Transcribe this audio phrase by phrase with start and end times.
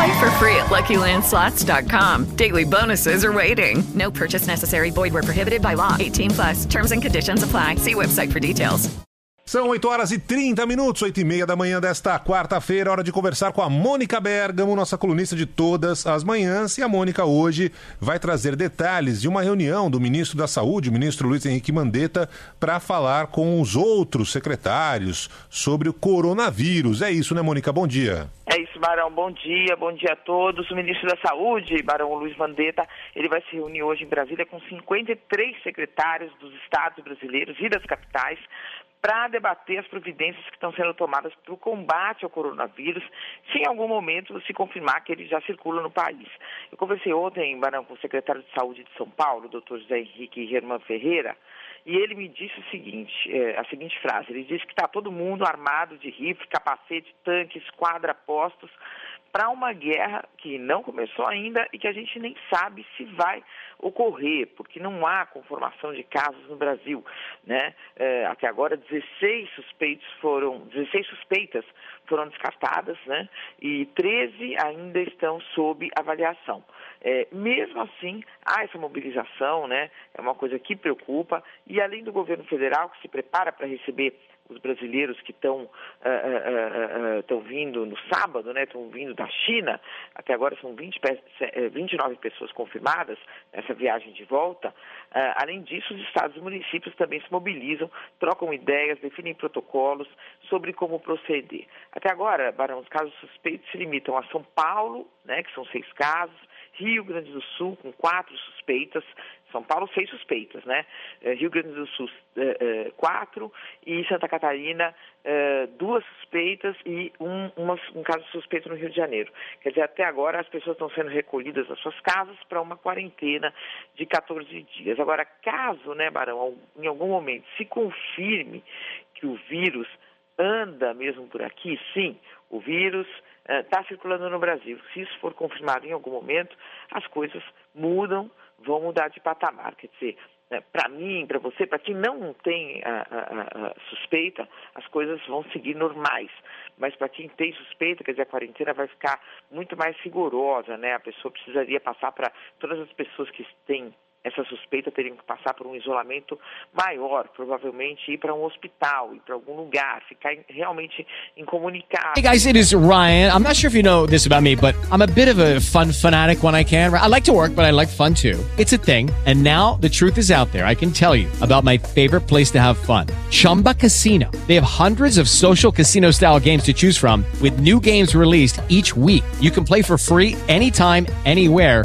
[0.00, 2.34] Play for free at LuckyLandSlots.com.
[2.34, 3.84] Daily bonuses are waiting.
[3.94, 4.90] No purchase necessary.
[4.90, 5.94] Void where prohibited by law.
[6.00, 6.64] 18 plus.
[6.64, 7.74] Terms and conditions apply.
[7.76, 8.88] See website for details.
[9.44, 12.92] São 8 horas e 30 minutos, 8 e meia da manhã desta quarta-feira.
[12.92, 16.78] Hora de conversar com a Mônica Bergamo, nossa colunista de todas as manhãs.
[16.78, 20.92] E a Mônica hoje vai trazer detalhes de uma reunião do ministro da Saúde, o
[20.92, 22.28] ministro Luiz Henrique Mandetta,
[22.58, 27.02] para falar com os outros secretários sobre o coronavírus.
[27.02, 27.72] É isso, né, Mônica?
[27.72, 28.30] Bom dia.
[28.80, 29.10] Barão.
[29.10, 30.70] Bom dia, bom dia a todos.
[30.70, 34.58] O ministro da Saúde, Barão Luiz Mandetta, ele vai se reunir hoje em Brasília com
[34.58, 38.38] 53 secretários dos estados brasileiros e das capitais
[39.00, 43.02] para debater as providências que estão sendo tomadas para o combate ao coronavírus,
[43.50, 46.28] se em algum momento se confirmar que ele já circula no país.
[46.70, 50.46] Eu conversei ontem, Barão, com o secretário de Saúde de São Paulo, doutor José Henrique
[50.48, 51.36] Germán Ferreira,
[51.86, 55.10] e ele me disse o seguinte, é, a seguinte frase, ele disse que está todo
[55.10, 58.70] mundo armado de rifle, capacete, tanques, quadra postos,
[59.32, 63.42] para uma guerra que não começou ainda e que a gente nem sabe se vai
[63.78, 67.04] ocorrer, porque não há conformação de casos no Brasil.
[67.44, 67.74] Né?
[67.96, 71.64] É, até agora, 16 suspeitos foram, 16 suspeitas
[72.06, 73.28] foram descartadas, né?
[73.62, 76.64] E 13 ainda estão sob avaliação.
[77.00, 79.90] É, mesmo assim, há essa mobilização, né?
[80.12, 81.42] É uma coisa que preocupa.
[81.66, 84.18] E além do governo federal, que se prepara para receber
[84.50, 85.68] os brasileiros que estão uh,
[87.30, 89.80] uh, uh, vindo no sábado, né, estão vindo da China,
[90.14, 91.00] até agora são 20,
[91.72, 93.18] 29 pessoas confirmadas
[93.52, 94.74] nessa viagem de volta.
[95.36, 100.08] além disso, os estados e municípios também se mobilizam, trocam ideias, definem protocolos
[100.48, 101.66] sobre como proceder.
[101.92, 105.90] Até agora, Barão, os casos suspeitos se limitam a São Paulo, né, que são seis
[105.92, 106.38] casos,
[106.74, 109.04] Rio Grande do Sul, com quatro suspeitas,
[109.52, 110.86] São Paulo, seis suspeitas, né?
[111.22, 113.52] Eh, Rio Grande do Sul, eh, eh, quatro,
[113.86, 114.94] e Santa Catarina,
[115.76, 119.30] duas suspeitas e um, uma, um caso suspeito no Rio de Janeiro.
[119.60, 123.52] Quer dizer, até agora as pessoas estão sendo recolhidas das suas casas para uma quarentena
[123.96, 124.98] de 14 dias.
[124.98, 128.64] Agora, caso, né, Barão, em algum momento se confirme
[129.14, 129.86] que o vírus
[130.38, 133.06] anda mesmo por aqui, sim, o vírus
[133.58, 134.78] está circulando no Brasil.
[134.92, 136.56] Se isso for confirmado em algum momento,
[136.92, 137.42] as coisas
[137.74, 139.74] mudam, vão mudar de patamar.
[139.74, 140.16] Quer dizer,
[140.50, 142.82] né, para mim, para você, para quem não tem
[143.88, 146.30] suspeita, as coisas vão seguir normais.
[146.78, 150.94] Mas para quem tem suspeita, quer dizer, a quarentena vai ficar muito mais rigorosa, né?
[150.94, 155.54] A pessoa precisaria passar para todas as pessoas que têm essa suspeita teriam que passar
[155.54, 156.38] por um isolamento
[156.74, 162.12] maior, provavelmente ir para um hospital, ir para algum lugar, ficar realmente incomunicado.
[162.16, 163.30] Hey guys, it is Ryan.
[163.32, 165.60] I'm not sure if you know this about me, but I'm a bit of a
[165.60, 166.92] fun fanatic when I can.
[166.92, 168.38] I like to work, but I like fun too.
[168.58, 169.10] It's a thing.
[169.24, 170.66] And now the truth is out there.
[170.66, 173.06] I can tell you about my favorite place to have fun.
[173.30, 174.30] Chumba Casino.
[174.46, 178.60] They have hundreds of social casino style games to choose from with new games released
[178.68, 179.24] each week.
[179.40, 181.84] You can play for free anytime, anywhere